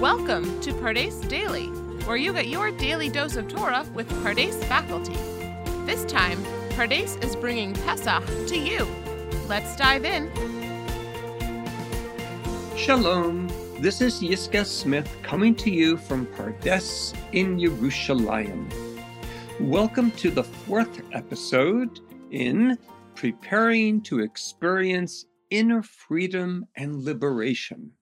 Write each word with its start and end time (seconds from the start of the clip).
Welcome 0.00 0.62
to 0.62 0.72
Pardes 0.72 1.28
Daily, 1.28 1.66
where 2.06 2.16
you 2.16 2.32
get 2.32 2.48
your 2.48 2.70
daily 2.70 3.10
dose 3.10 3.36
of 3.36 3.48
Torah 3.48 3.84
with 3.92 4.08
Pardes 4.24 4.54
faculty. 4.64 5.12
This 5.84 6.10
time, 6.10 6.42
Pardes 6.70 7.22
is 7.22 7.36
bringing 7.36 7.74
Pesach 7.74 8.24
to 8.46 8.58
you. 8.58 8.88
Let's 9.46 9.76
dive 9.76 10.06
in. 10.06 10.30
Shalom. 12.78 13.48
This 13.80 14.00
is 14.00 14.22
Yiscah 14.22 14.64
Smith 14.64 15.14
coming 15.22 15.54
to 15.56 15.70
you 15.70 15.98
from 15.98 16.24
Pardes 16.28 17.14
in 17.32 17.58
Yerushalayim. 17.58 18.72
Welcome 19.60 20.12
to 20.12 20.30
the 20.30 20.44
fourth 20.44 21.02
episode 21.12 22.00
in 22.30 22.78
Preparing 23.16 24.00
to 24.04 24.20
Experience 24.20 25.26
Inner 25.50 25.82
Freedom 25.82 26.64
and 26.76 27.04
Liberation 27.04 27.92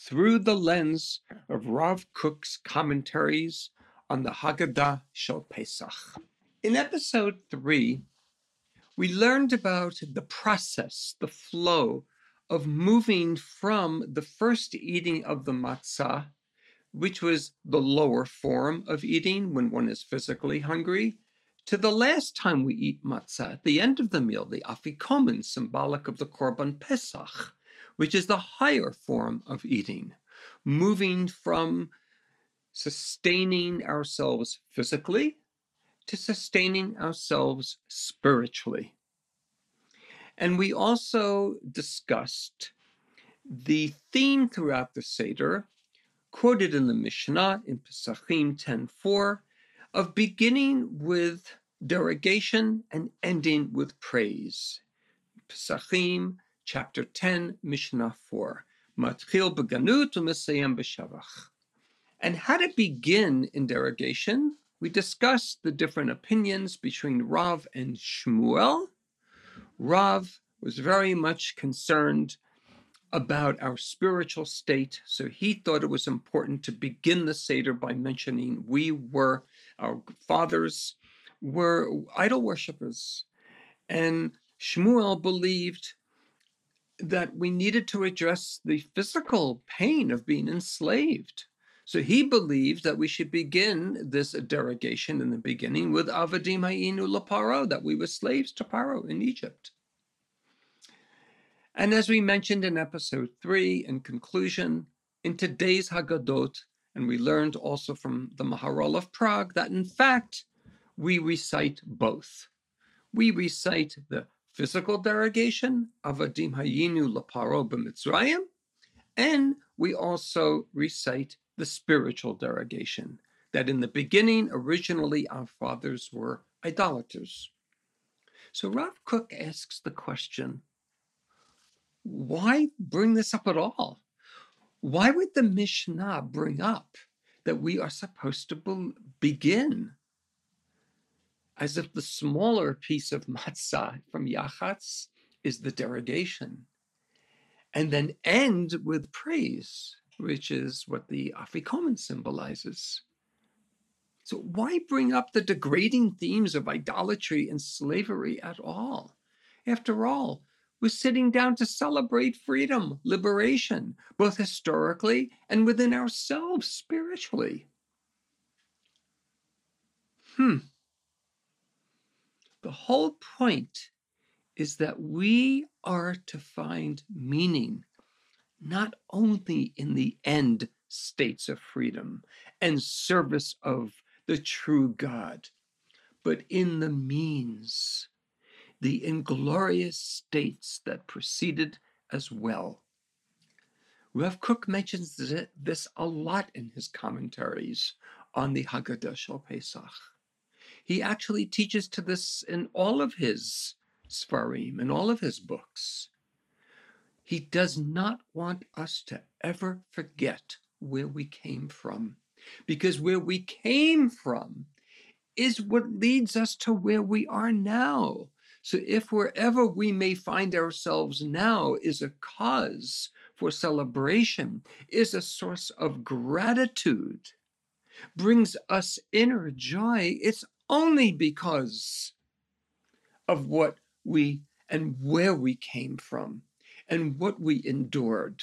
through 0.00 0.38
the 0.38 0.54
lens 0.54 1.20
of 1.48 1.66
Rav 1.66 2.06
Kook's 2.12 2.58
commentaries 2.62 3.70
on 4.08 4.22
the 4.22 4.30
Haggadah 4.30 5.02
Shel 5.12 5.40
Pesach. 5.50 5.92
In 6.62 6.76
episode 6.76 7.38
three, 7.50 8.02
we 8.96 9.12
learned 9.12 9.52
about 9.52 10.00
the 10.12 10.22
process, 10.22 11.16
the 11.20 11.26
flow 11.26 12.04
of 12.48 12.66
moving 12.66 13.34
from 13.36 14.04
the 14.06 14.22
first 14.22 14.74
eating 14.74 15.24
of 15.24 15.44
the 15.44 15.52
matzah, 15.52 16.26
which 16.92 17.20
was 17.20 17.52
the 17.64 17.80
lower 17.80 18.24
form 18.24 18.84
of 18.86 19.04
eating 19.04 19.52
when 19.52 19.70
one 19.70 19.88
is 19.88 20.02
physically 20.02 20.60
hungry, 20.60 21.18
to 21.66 21.76
the 21.76 21.92
last 21.92 22.34
time 22.34 22.64
we 22.64 22.74
eat 22.74 23.04
matzah, 23.04 23.54
at 23.54 23.64
the 23.64 23.80
end 23.80 24.00
of 24.00 24.10
the 24.10 24.20
meal, 24.20 24.46
the 24.46 24.62
afikomen, 24.66 25.44
symbolic 25.44 26.08
of 26.08 26.18
the 26.18 26.26
korban 26.26 26.78
pesach, 26.80 27.52
which 27.98 28.14
is 28.14 28.26
the 28.26 28.36
higher 28.36 28.92
form 28.92 29.42
of 29.44 29.64
eating, 29.64 30.14
moving 30.64 31.26
from 31.26 31.90
sustaining 32.72 33.84
ourselves 33.84 34.60
physically 34.70 35.36
to 36.06 36.16
sustaining 36.16 36.96
ourselves 36.96 37.78
spiritually. 37.88 38.94
And 40.36 40.56
we 40.56 40.72
also 40.72 41.56
discussed 41.72 42.70
the 43.44 43.92
theme 44.12 44.48
throughout 44.48 44.94
the 44.94 45.02
Seder, 45.02 45.66
quoted 46.30 46.76
in 46.76 46.86
the 46.86 46.94
Mishnah 46.94 47.62
in 47.66 47.78
Pesachim 47.78 48.56
10.4, 48.56 49.38
of 49.92 50.14
beginning 50.14 50.86
with 51.00 51.52
derogation 51.84 52.84
and 52.92 53.10
ending 53.24 53.72
with 53.72 53.98
praise. 53.98 54.82
Pesachim 55.48 56.36
chapter 56.68 57.02
10, 57.02 57.56
Mishnah 57.62 58.14
4. 58.28 58.66
Matchil 58.98 59.56
beganut 59.56 60.12
u'mesayem 60.12 60.76
b'shavach. 60.76 61.48
And 62.20 62.36
how 62.36 62.58
to 62.58 62.68
begin 62.76 63.48
in 63.54 63.66
derogation, 63.66 64.54
we 64.78 64.90
discussed 64.90 65.60
the 65.62 65.72
different 65.72 66.10
opinions 66.10 66.76
between 66.76 67.22
Rav 67.22 67.66
and 67.74 67.96
Shmuel. 67.96 68.88
Rav 69.78 70.40
was 70.60 70.78
very 70.78 71.14
much 71.14 71.56
concerned 71.56 72.36
about 73.14 73.56
our 73.62 73.78
spiritual 73.78 74.44
state, 74.44 75.00
so 75.06 75.26
he 75.26 75.54
thought 75.54 75.82
it 75.82 75.88
was 75.88 76.06
important 76.06 76.62
to 76.64 76.72
begin 76.72 77.24
the 77.24 77.32
Seder 77.32 77.72
by 77.72 77.94
mentioning 77.94 78.62
we 78.66 78.90
were, 78.90 79.42
our 79.78 80.02
fathers 80.20 80.96
were 81.40 81.88
idol 82.14 82.42
worshippers. 82.42 83.24
And 83.88 84.32
Shmuel 84.60 85.22
believed 85.22 85.94
that 87.00 87.34
we 87.36 87.50
needed 87.50 87.88
to 87.88 88.04
address 88.04 88.60
the 88.64 88.78
physical 88.94 89.62
pain 89.78 90.10
of 90.10 90.26
being 90.26 90.48
enslaved. 90.48 91.44
So 91.84 92.02
he 92.02 92.22
believed 92.24 92.84
that 92.84 92.98
we 92.98 93.08
should 93.08 93.30
begin 93.30 94.10
this 94.10 94.32
derogation 94.32 95.20
in 95.20 95.30
the 95.30 95.38
beginning 95.38 95.92
with 95.92 96.08
Avadim 96.08 96.60
Ha'inu 96.60 97.06
Laparo, 97.08 97.68
that 97.68 97.82
we 97.82 97.94
were 97.94 98.06
slaves 98.06 98.52
to 98.52 98.64
Paro 98.64 99.08
in 99.08 99.22
Egypt. 99.22 99.70
And 101.74 101.94
as 101.94 102.08
we 102.08 102.20
mentioned 102.20 102.64
in 102.64 102.76
episode 102.76 103.30
three, 103.40 103.86
in 103.86 104.00
conclusion, 104.00 104.86
in 105.24 105.36
today's 105.36 105.88
Haggadot, 105.88 106.58
and 106.94 107.06
we 107.06 107.16
learned 107.16 107.54
also 107.56 107.94
from 107.94 108.32
the 108.34 108.44
Maharal 108.44 108.96
of 108.96 109.12
Prague 109.12 109.54
that 109.54 109.70
in 109.70 109.84
fact 109.84 110.44
we 110.96 111.18
recite 111.18 111.80
both. 111.84 112.48
We 113.14 113.30
recite 113.30 113.96
the 114.10 114.26
physical 114.58 114.98
derogation, 114.98 115.88
Avadim 116.04 116.52
Hayinu 116.52 117.14
Laparo 117.14 117.66
b'Mitzrayim, 117.68 118.40
and 119.16 119.54
we 119.76 119.94
also 119.94 120.66
recite 120.74 121.36
the 121.56 121.64
spiritual 121.64 122.34
derogation, 122.34 123.20
that 123.52 123.68
in 123.68 123.78
the 123.78 123.86
beginning, 123.86 124.48
originally, 124.50 125.28
our 125.28 125.46
fathers 125.46 126.10
were 126.12 126.42
idolaters. 126.66 127.52
So 128.50 128.68
Rav 128.68 129.04
Kook 129.04 129.32
asks 129.32 129.78
the 129.78 129.92
question, 129.92 130.62
why 132.02 132.66
bring 132.80 133.14
this 133.14 133.32
up 133.34 133.46
at 133.46 133.56
all? 133.56 134.00
Why 134.80 135.12
would 135.12 135.34
the 135.36 135.44
Mishnah 135.44 136.22
bring 136.22 136.60
up 136.60 136.96
that 137.44 137.62
we 137.62 137.78
are 137.78 137.90
supposed 137.90 138.48
to 138.48 138.92
begin 139.20 139.92
as 141.58 141.76
if 141.76 141.92
the 141.92 142.02
smaller 142.02 142.74
piece 142.74 143.12
of 143.12 143.26
matzah 143.26 144.00
from 144.10 144.26
Yachatz 144.26 145.08
is 145.44 145.60
the 145.60 145.72
derogation, 145.72 146.66
and 147.74 147.90
then 147.90 148.14
end 148.24 148.74
with 148.84 149.12
praise, 149.12 149.96
which 150.18 150.50
is 150.50 150.84
what 150.86 151.08
the 151.08 151.34
Afikomen 151.38 151.98
symbolizes. 151.98 153.02
So, 154.24 154.38
why 154.38 154.80
bring 154.88 155.12
up 155.12 155.32
the 155.32 155.40
degrading 155.40 156.12
themes 156.12 156.54
of 156.54 156.68
idolatry 156.68 157.48
and 157.48 157.60
slavery 157.60 158.42
at 158.42 158.60
all? 158.60 159.16
After 159.66 160.06
all, 160.06 160.42
we're 160.80 160.90
sitting 160.90 161.30
down 161.30 161.56
to 161.56 161.66
celebrate 161.66 162.36
freedom, 162.36 163.00
liberation, 163.04 163.96
both 164.16 164.36
historically 164.36 165.30
and 165.48 165.66
within 165.66 165.92
ourselves 165.92 166.68
spiritually. 166.68 167.68
Hmm. 170.36 170.58
The 172.68 172.74
whole 172.74 173.16
point 173.38 173.92
is 174.54 174.76
that 174.76 175.00
we 175.00 175.64
are 175.84 176.14
to 176.26 176.38
find 176.38 177.02
meaning 177.08 177.86
not 178.60 178.92
only 179.08 179.72
in 179.76 179.94
the 179.94 180.18
end 180.22 180.68
states 180.86 181.48
of 181.48 181.58
freedom 181.60 182.24
and 182.60 182.82
service 182.82 183.56
of 183.62 184.02
the 184.26 184.36
true 184.36 184.90
God, 184.98 185.48
but 186.22 186.42
in 186.50 186.80
the 186.80 186.90
means, 186.90 188.08
the 188.82 189.02
inglorious 189.02 189.96
states 189.96 190.82
that 190.84 191.06
preceded 191.06 191.78
as 192.12 192.30
well. 192.30 192.82
Rav 194.12 194.42
Kook 194.42 194.68
mentions 194.68 195.16
this 195.16 195.88
a 195.96 196.04
lot 196.04 196.50
in 196.54 196.70
his 196.74 196.86
commentaries 196.86 197.94
on 198.34 198.52
the 198.52 198.64
Haggadah 198.64 199.16
Shel 199.16 199.38
Pesach. 199.38 199.90
He 200.88 201.02
actually 201.02 201.44
teaches 201.44 201.86
to 201.88 202.00
this 202.00 202.42
in 202.48 202.70
all 202.72 203.02
of 203.02 203.12
his 203.12 203.74
Sfarim, 204.08 204.80
in 204.80 204.90
all 204.90 205.10
of 205.10 205.20
his 205.20 205.38
books. 205.38 206.08
He 207.24 207.40
does 207.40 207.76
not 207.76 208.20
want 208.32 208.64
us 208.74 209.02
to 209.08 209.20
ever 209.44 209.82
forget 209.90 210.56
where 210.78 211.06
we 211.06 211.26
came 211.26 211.68
from, 211.68 212.16
because 212.64 213.02
where 213.02 213.18
we 213.18 213.40
came 213.40 214.08
from 214.08 214.64
is 215.36 215.60
what 215.60 215.92
leads 215.92 216.36
us 216.36 216.56
to 216.56 216.72
where 216.72 217.02
we 217.02 217.26
are 217.26 217.52
now. 217.52 218.28
So 218.62 218.78
if 218.86 219.12
wherever 219.12 219.66
we 219.66 219.92
may 219.92 220.14
find 220.14 220.54
ourselves 220.54 221.20
now 221.20 221.74
is 221.82 222.00
a 222.00 222.12
cause 222.22 223.10
for 223.36 223.50
celebration, 223.50 224.62
is 224.88 225.12
a 225.12 225.20
source 225.20 225.68
of 225.68 226.02
gratitude, 226.02 227.20
brings 228.16 228.56
us 228.70 228.98
inner 229.12 229.50
joy, 229.50 230.16
it's 230.22 230.46
only 230.68 231.12
because 231.12 232.12
of 233.26 233.46
what 233.46 233.78
we 234.04 234.40
and 234.68 234.96
where 235.00 235.34
we 235.34 235.56
came 235.56 235.96
from 235.96 236.42
and 236.88 237.18
what 237.18 237.40
we 237.40 237.62
endured. 237.64 238.42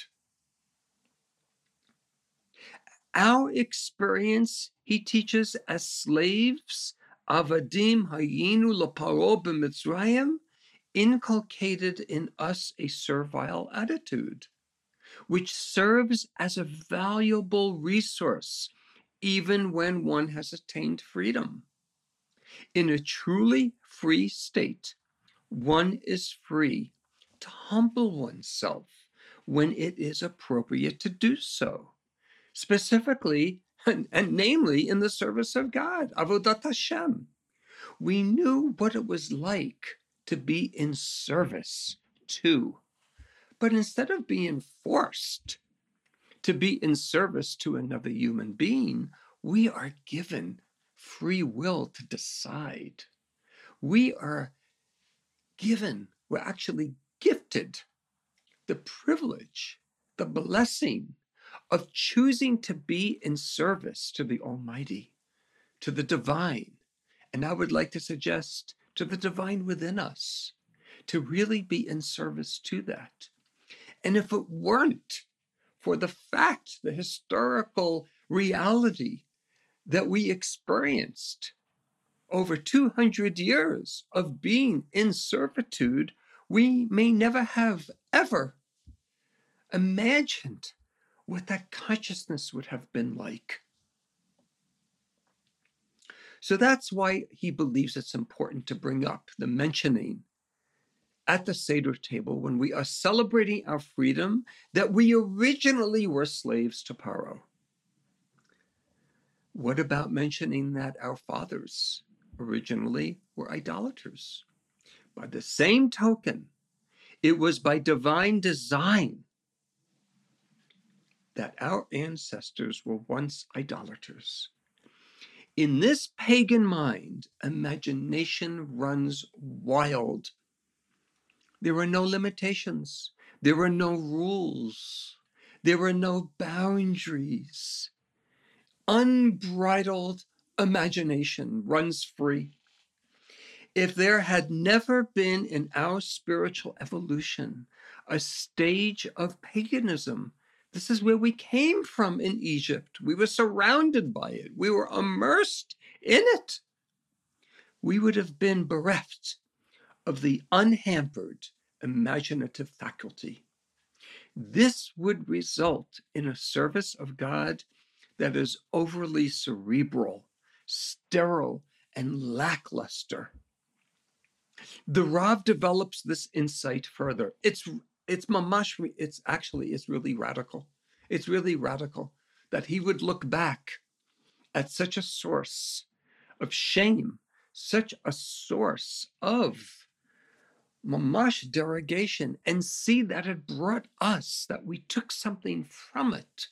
Our 3.14 3.50
experience, 3.50 4.70
he 4.84 4.98
teaches, 4.98 5.56
as 5.68 5.88
slaves, 5.88 6.94
avadim 7.30 8.10
hayinu 8.10 8.74
laparo 8.74 9.42
b'mitzrayim, 9.42 10.36
inculcated 10.94 12.00
in 12.00 12.30
us 12.38 12.72
a 12.78 12.88
servile 12.88 13.70
attitude, 13.74 14.46
which 15.26 15.54
serves 15.54 16.26
as 16.38 16.56
a 16.56 16.64
valuable 16.64 17.78
resource 17.78 18.68
even 19.22 19.72
when 19.72 20.04
one 20.04 20.28
has 20.28 20.52
attained 20.52 21.00
freedom. 21.00 21.62
In 22.74 22.88
a 22.88 22.98
truly 22.98 23.74
free 23.88 24.28
state, 24.28 24.94
one 25.48 26.00
is 26.04 26.36
free 26.42 26.92
to 27.40 27.48
humble 27.48 28.20
oneself 28.20 28.86
when 29.44 29.72
it 29.72 29.98
is 29.98 30.22
appropriate 30.22 30.98
to 31.00 31.08
do 31.08 31.36
so, 31.36 31.92
specifically 32.52 33.60
and, 33.86 34.08
and 34.10 34.32
namely 34.32 34.88
in 34.88 34.98
the 34.98 35.10
service 35.10 35.54
of 35.54 35.70
God, 35.70 36.12
Avodat 36.16 36.64
Hashem. 36.64 37.28
We 38.00 38.22
knew 38.22 38.74
what 38.78 38.94
it 38.94 39.06
was 39.06 39.32
like 39.32 39.98
to 40.26 40.36
be 40.36 40.64
in 40.74 40.94
service 40.94 41.96
to. 42.26 42.78
But 43.58 43.72
instead 43.72 44.10
of 44.10 44.26
being 44.26 44.60
forced 44.60 45.58
to 46.42 46.52
be 46.52 46.82
in 46.82 46.94
service 46.94 47.56
to 47.56 47.76
another 47.76 48.10
human 48.10 48.52
being, 48.52 49.10
we 49.42 49.68
are 49.68 49.94
given 50.04 50.60
free 51.06 51.42
will 51.42 51.86
to 51.86 52.04
decide. 52.04 53.04
We 53.80 54.12
are 54.14 54.52
given, 55.56 56.08
we're 56.28 56.38
actually 56.38 56.94
gifted 57.20 57.80
the 58.66 58.74
privilege, 58.74 59.80
the 60.16 60.26
blessing 60.26 61.14
of 61.70 61.92
choosing 61.92 62.58
to 62.62 62.74
be 62.74 63.18
in 63.22 63.36
service 63.36 64.10
to 64.12 64.24
the 64.24 64.40
Almighty, 64.40 65.12
to 65.80 65.90
the 65.90 66.02
divine. 66.02 66.72
And 67.32 67.44
I 67.44 67.52
would 67.52 67.72
like 67.72 67.92
to 67.92 68.00
suggest 68.00 68.74
to 68.96 69.04
the 69.04 69.16
divine 69.16 69.64
within 69.64 69.98
us 69.98 70.52
to 71.06 71.20
really 71.20 71.62
be 71.62 71.86
in 71.88 72.00
service 72.00 72.58
to 72.64 72.82
that. 72.82 73.28
And 74.02 74.16
if 74.16 74.32
it 74.32 74.48
weren't 74.48 75.22
for 75.78 75.96
the 75.96 76.08
fact, 76.08 76.78
the 76.82 76.92
historical 76.92 78.08
reality 78.28 79.22
that 79.86 80.08
we 80.08 80.30
experienced 80.30 81.52
over 82.30 82.56
200 82.56 83.38
years 83.38 84.04
of 84.12 84.40
being 84.40 84.84
in 84.92 85.12
servitude, 85.12 86.12
we 86.48 86.86
may 86.90 87.12
never 87.12 87.42
have 87.42 87.88
ever 88.12 88.56
imagined 89.72 90.72
what 91.26 91.46
that 91.46 91.70
consciousness 91.70 92.52
would 92.52 92.66
have 92.66 92.92
been 92.92 93.16
like. 93.16 93.60
So 96.40 96.56
that's 96.56 96.92
why 96.92 97.24
he 97.30 97.50
believes 97.50 97.96
it's 97.96 98.14
important 98.14 98.66
to 98.66 98.74
bring 98.74 99.06
up 99.06 99.30
the 99.38 99.46
mentioning 99.46 100.22
at 101.26 101.44
the 101.44 101.54
Seder 101.54 101.94
table 101.94 102.40
when 102.40 102.58
we 102.58 102.72
are 102.72 102.84
celebrating 102.84 103.66
our 103.66 103.80
freedom 103.80 104.44
that 104.72 104.92
we 104.92 105.12
originally 105.12 106.06
were 106.06 106.26
slaves 106.26 106.82
to 106.84 106.94
Paro. 106.94 107.40
What 109.56 109.80
about 109.80 110.12
mentioning 110.12 110.74
that 110.74 110.98
our 111.00 111.16
fathers 111.16 112.02
originally 112.38 113.20
were 113.36 113.50
idolaters? 113.50 114.44
By 115.16 115.28
the 115.28 115.40
same 115.40 115.88
token, 115.88 116.48
it 117.22 117.38
was 117.38 117.58
by 117.58 117.78
divine 117.78 118.40
design 118.40 119.24
that 121.36 121.54
our 121.58 121.86
ancestors 121.90 122.82
were 122.84 122.98
once 123.08 123.46
idolaters. 123.56 124.50
In 125.56 125.80
this 125.80 126.10
pagan 126.18 126.66
mind, 126.66 127.28
imagination 127.42 128.76
runs 128.76 129.24
wild. 129.40 130.32
There 131.62 131.78
are 131.78 131.86
no 131.86 132.04
limitations, 132.04 133.12
there 133.40 133.58
are 133.60 133.70
no 133.70 133.94
rules, 133.94 135.16
there 135.62 135.80
are 135.80 135.94
no 135.94 136.30
boundaries. 136.36 137.90
Unbridled 138.88 140.24
imagination 140.58 141.62
runs 141.66 142.04
free. 142.04 142.52
If 143.74 143.94
there 143.94 144.20
had 144.20 144.50
never 144.50 145.04
been 145.04 145.44
in 145.44 145.70
our 145.74 146.00
spiritual 146.00 146.76
evolution 146.80 147.66
a 148.06 148.20
stage 148.20 149.06
of 149.16 149.42
paganism 149.42 150.32
this 150.76 150.90
is 150.90 151.02
where 151.02 151.16
we 151.16 151.32
came 151.32 151.84
from 151.84 152.20
in 152.20 152.38
Egypt. 152.42 153.00
We 153.00 153.14
were 153.14 153.26
surrounded 153.26 154.12
by 154.12 154.32
it, 154.32 154.52
we 154.54 154.68
were 154.68 154.90
immersed 154.92 155.74
in 156.02 156.22
it. 156.22 156.60
We 157.80 157.98
would 157.98 158.14
have 158.14 158.38
been 158.38 158.64
bereft 158.64 159.38
of 160.04 160.20
the 160.20 160.42
unhampered 160.52 161.46
imaginative 161.82 162.68
faculty. 162.68 163.46
This 164.36 164.92
would 164.98 165.30
result 165.30 166.02
in 166.14 166.28
a 166.28 166.36
service 166.36 166.94
of 166.94 167.16
God 167.16 167.64
that 168.18 168.36
is 168.36 168.58
overly 168.72 169.28
cerebral, 169.28 170.24
sterile, 170.66 171.62
and 171.94 172.22
lackluster. 172.22 173.32
The 174.86 175.04
Rav 175.04 175.44
develops 175.44 176.02
this 176.02 176.28
insight 176.32 176.86
further. 176.86 177.34
It's 177.42 177.68
it's 178.06 178.26
mamash, 178.26 178.78
it's 178.96 179.20
actually, 179.26 179.68
it's 179.68 179.88
really 179.88 180.14
radical. 180.14 180.66
It's 181.08 181.28
really 181.28 181.56
radical 181.56 182.12
that 182.50 182.66
he 182.66 182.80
would 182.80 183.02
look 183.02 183.28
back 183.28 183.80
at 184.54 184.70
such 184.70 184.96
a 184.96 185.02
source 185.02 185.84
of 186.40 186.54
shame, 186.54 187.18
such 187.52 187.92
a 188.04 188.12
source 188.12 189.08
of 189.20 189.88
mamash 190.86 191.50
derogation, 191.50 192.38
and 192.46 192.64
see 192.64 193.02
that 193.02 193.26
it 193.26 193.46
brought 193.46 193.86
us, 194.00 194.46
that 194.48 194.64
we 194.64 194.78
took 194.88 195.10
something 195.10 195.64
from 195.64 196.14
it, 196.14 196.46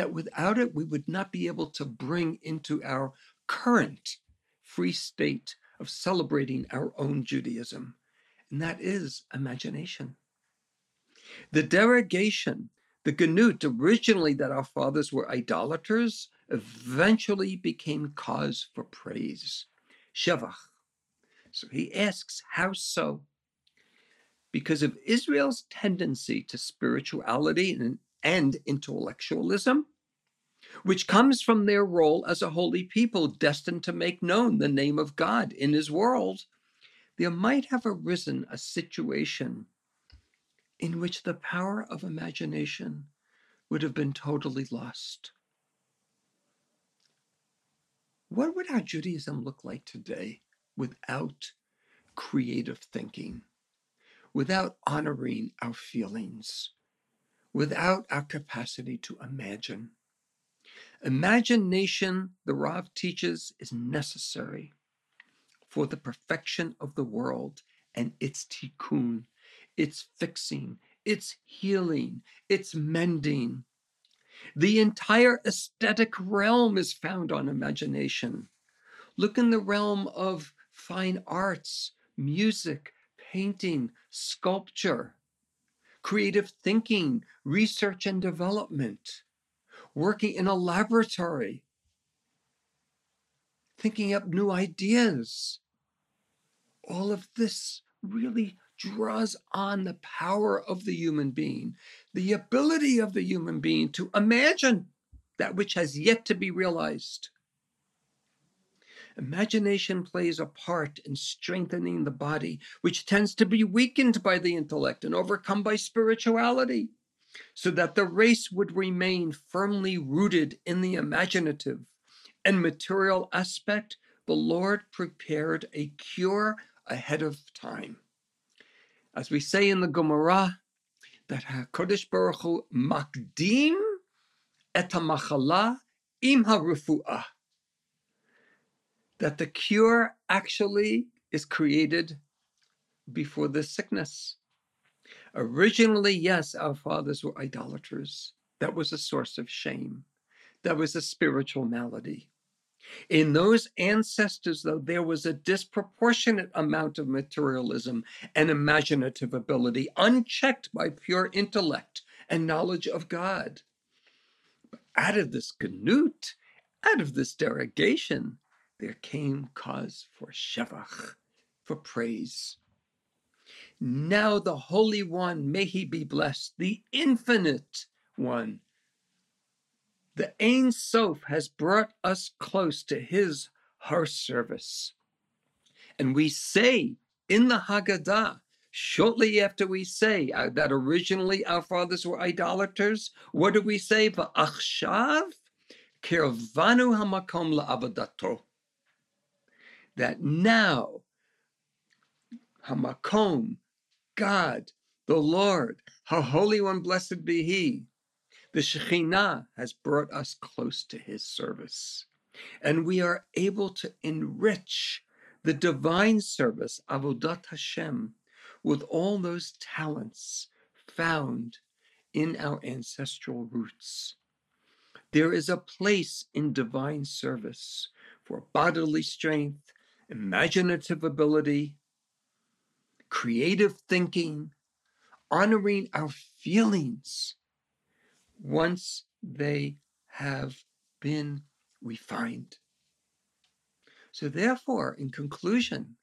that 0.00 0.14
without 0.14 0.58
it 0.58 0.74
we 0.74 0.84
would 0.84 1.06
not 1.06 1.30
be 1.30 1.46
able 1.46 1.66
to 1.66 1.84
bring 1.84 2.38
into 2.42 2.82
our 2.82 3.12
current 3.46 4.16
free 4.62 4.92
state 4.92 5.54
of 5.78 5.90
celebrating 5.90 6.64
our 6.72 6.94
own 6.96 7.22
Judaism. 7.22 7.94
And 8.50 8.62
that 8.62 8.80
is 8.80 9.24
imagination. 9.34 10.16
The 11.52 11.62
derogation, 11.62 12.70
the 13.04 13.12
ganut, 13.12 13.62
originally 13.78 14.32
that 14.34 14.50
our 14.50 14.64
fathers 14.64 15.12
were 15.12 15.30
idolaters, 15.30 16.28
eventually 16.48 17.56
became 17.56 18.14
cause 18.16 18.68
for 18.74 18.84
praise. 18.84 19.66
Shevach. 20.16 20.54
So 21.52 21.68
he 21.70 21.94
asks, 21.94 22.42
how 22.50 22.72
so? 22.72 23.20
Because 24.50 24.82
of 24.82 24.96
Israel's 25.04 25.64
tendency 25.68 26.42
to 26.44 26.56
spirituality 26.56 27.72
and, 27.72 27.98
and 28.22 28.56
intellectualism, 28.64 29.84
which 30.82 31.06
comes 31.06 31.42
from 31.42 31.66
their 31.66 31.84
role 31.84 32.24
as 32.26 32.42
a 32.42 32.50
holy 32.50 32.84
people 32.84 33.26
destined 33.26 33.84
to 33.84 33.92
make 33.92 34.22
known 34.22 34.58
the 34.58 34.68
name 34.68 34.98
of 34.98 35.16
God 35.16 35.52
in 35.52 35.72
his 35.72 35.90
world, 35.90 36.46
there 37.18 37.30
might 37.30 37.66
have 37.66 37.82
arisen 37.84 38.46
a 38.50 38.56
situation 38.56 39.66
in 40.78 40.98
which 40.98 41.22
the 41.22 41.34
power 41.34 41.84
of 41.90 42.02
imagination 42.02 43.04
would 43.68 43.82
have 43.82 43.94
been 43.94 44.12
totally 44.12 44.66
lost. 44.70 45.32
What 48.28 48.56
would 48.56 48.70
our 48.70 48.80
Judaism 48.80 49.44
look 49.44 49.64
like 49.64 49.84
today 49.84 50.40
without 50.76 51.52
creative 52.14 52.78
thinking, 52.78 53.42
without 54.32 54.76
honoring 54.86 55.50
our 55.60 55.74
feelings, 55.74 56.70
without 57.52 58.06
our 58.10 58.22
capacity 58.22 58.96
to 58.98 59.18
imagine? 59.22 59.90
Imagination, 61.02 62.30
the 62.44 62.54
Rav 62.54 62.92
teaches, 62.94 63.52
is 63.58 63.72
necessary 63.72 64.72
for 65.68 65.86
the 65.86 65.96
perfection 65.96 66.74
of 66.80 66.94
the 66.94 67.04
world 67.04 67.62
and 67.94 68.12
its 68.20 68.44
tikkun, 68.44 69.24
it's 69.76 70.06
fixing, 70.18 70.78
it's 71.04 71.36
healing, 71.44 72.22
it's 72.48 72.74
mending. 72.74 73.64
The 74.56 74.80
entire 74.80 75.40
aesthetic 75.46 76.14
realm 76.18 76.76
is 76.76 76.92
found 76.92 77.32
on 77.32 77.48
imagination. 77.48 78.48
Look 79.16 79.38
in 79.38 79.50
the 79.50 79.58
realm 79.58 80.08
of 80.08 80.52
fine 80.72 81.22
arts, 81.26 81.92
music, 82.16 82.92
painting, 83.32 83.90
sculpture, 84.10 85.14
creative 86.02 86.50
thinking, 86.62 87.24
research 87.44 88.06
and 88.06 88.20
development, 88.20 89.22
working 89.94 90.34
in 90.34 90.46
a 90.46 90.54
laboratory, 90.54 91.62
thinking 93.78 94.14
up 94.14 94.26
new 94.26 94.50
ideas. 94.50 95.60
All 96.88 97.12
of 97.12 97.28
this 97.36 97.82
really 98.02 98.56
draws 98.78 99.36
on 99.52 99.84
the 99.84 99.98
power 100.02 100.60
of 100.60 100.84
the 100.84 100.94
human 100.94 101.30
being, 101.30 101.76
the 102.14 102.32
ability 102.32 102.98
of 102.98 103.12
the 103.12 103.22
human 103.22 103.60
being 103.60 103.90
to 103.90 104.10
imagine 104.14 104.86
that 105.38 105.54
which 105.54 105.74
has 105.74 105.98
yet 105.98 106.24
to 106.26 106.34
be 106.34 106.50
realized. 106.50 107.28
Imagination 109.18 110.02
plays 110.02 110.40
a 110.40 110.46
part 110.46 110.98
in 111.00 111.14
strengthening 111.14 112.04
the 112.04 112.10
body, 112.10 112.58
which 112.80 113.04
tends 113.04 113.34
to 113.34 113.44
be 113.44 113.64
weakened 113.64 114.22
by 114.22 114.38
the 114.38 114.56
intellect 114.56 115.04
and 115.04 115.14
overcome 115.14 115.62
by 115.62 115.76
spirituality, 115.76 116.88
so 117.54 117.70
that 117.70 117.94
the 117.94 118.04
race 118.04 118.50
would 118.50 118.76
remain 118.76 119.32
firmly 119.32 119.98
rooted 119.98 120.58
in 120.66 120.80
the 120.80 120.94
imaginative 120.94 121.80
and 122.44 122.60
material 122.60 123.28
aspect. 123.32 123.96
The 124.26 124.34
Lord 124.34 124.82
prepared 124.92 125.66
a 125.72 125.88
cure 125.98 126.56
ahead 126.86 127.22
of 127.22 127.38
time 127.54 127.96
as 129.14 129.30
we 129.30 129.40
say 129.40 129.68
in 129.68 129.80
the 129.80 129.88
Gemara, 129.88 130.58
that 131.28 131.44
HaKadosh 131.44 132.10
Baruch 132.10 132.42
Hu 132.42 132.64
makdim 132.74 133.78
et 134.74 134.90
hamachala 134.90 135.76
im 136.22 136.44
harufu'ah. 136.44 137.24
That 139.18 139.38
the 139.38 139.46
cure 139.46 140.16
actually 140.28 141.06
is 141.32 141.44
created 141.44 142.18
before 143.12 143.48
the 143.48 143.62
sickness. 143.62 144.36
Originally, 145.34 146.14
yes, 146.14 146.54
our 146.54 146.74
fathers 146.74 147.22
were 147.22 147.38
idolaters. 147.38 148.32
That 148.58 148.74
was 148.74 148.92
a 148.92 148.98
source 148.98 149.38
of 149.38 149.48
shame. 149.48 150.04
That 150.62 150.76
was 150.76 150.96
a 150.96 151.02
spiritual 151.02 151.64
malady. 151.64 152.28
In 153.08 153.32
those 153.32 153.68
ancestors, 153.78 154.62
though, 154.62 154.78
there 154.78 155.02
was 155.02 155.24
a 155.24 155.32
disproportionate 155.32 156.50
amount 156.54 156.98
of 156.98 157.08
materialism 157.08 158.04
and 158.34 158.50
imaginative 158.50 159.34
ability, 159.34 159.88
unchecked 159.96 160.72
by 160.72 160.90
pure 160.90 161.30
intellect 161.32 162.02
and 162.28 162.46
knowledge 162.46 162.88
of 162.88 163.08
God. 163.08 163.62
But 164.70 164.80
Out 164.96 165.18
of 165.18 165.30
this 165.30 165.52
ganut, 165.52 166.34
out 166.84 167.00
of 167.00 167.14
this 167.14 167.34
derogation, 167.34 168.38
there 168.78 168.96
came 169.02 169.50
cause 169.54 170.08
for 170.12 170.32
shevach, 170.32 171.14
for 171.64 171.76
praise. 171.76 172.56
Now 173.80 174.38
the 174.38 174.56
Holy 174.56 175.02
One, 175.02 175.50
may 175.50 175.64
he 175.64 175.86
be 175.86 176.04
blessed, 176.04 176.52
the 176.58 176.82
infinite 176.92 177.86
one, 178.16 178.60
the 180.16 180.34
Ein 180.38 180.70
Sof 180.70 181.22
has 181.28 181.48
brought 181.48 181.92
us 182.04 182.30
close 182.38 182.82
to 182.84 183.00
his 183.00 183.48
her 183.78 184.04
service. 184.04 184.92
And 185.98 186.14
we 186.14 186.28
say 186.28 186.96
in 187.30 187.48
the 187.48 187.58
Haggadah, 187.58 188.40
shortly 188.70 189.40
after 189.40 189.66
we 189.66 189.84
say 189.84 190.30
uh, 190.30 190.50
that 190.50 190.72
originally 190.72 191.46
our 191.46 191.62
fathers 191.62 192.06
were 192.06 192.20
idolaters, 192.20 193.12
what 193.32 193.54
do 193.54 193.62
we 193.62 193.78
say? 193.78 194.10
Hamakom. 194.10 195.32
That 199.96 200.20
now, 200.20 201.00
hamakom, 202.68 203.56
God, 204.20 204.72
the 205.06 205.16
Lord, 205.16 205.80
how 206.04 206.20
holy 206.20 206.60
one, 206.60 206.80
blessed 206.80 207.24
be 207.24 207.42
he, 207.42 207.84
the 208.52 208.60
Shekhinah 208.60 209.46
has 209.56 209.72
brought 209.72 210.12
us 210.12 210.36
close 210.38 210.84
to 210.90 210.98
his 210.98 211.24
service, 211.24 212.04
and 212.60 212.84
we 212.84 213.00
are 213.00 213.24
able 213.32 213.70
to 213.70 213.94
enrich 214.02 215.02
the 215.42 215.54
divine 215.54 216.20
service, 216.20 216.82
Avodat 216.90 217.46
Hashem, 217.46 218.12
with 218.62 218.82
all 218.90 219.16
those 219.16 219.54
talents 219.58 220.48
found 220.86 221.56
in 222.12 222.36
our 222.38 222.60
ancestral 222.62 223.48
roots. 223.50 224.16
There 225.12 225.32
is 225.32 225.48
a 225.48 225.56
place 225.56 226.26
in 226.34 226.52
divine 226.52 227.06
service 227.06 227.88
for 228.22 228.44
bodily 228.52 229.00
strength, 229.00 229.72
imaginative 230.10 231.04
ability, 231.04 231.76
creative 233.10 233.74
thinking, 233.88 234.52
honoring 235.30 235.88
our 235.92 236.08
feelings 236.38 237.34
once 238.40 239.04
they 239.22 239.76
have 240.08 240.56
been 241.00 241.42
refined. 241.82 242.56
So, 244.12 244.28
therefore, 244.28 244.94
in 244.94 245.10
conclusion, 245.10 245.96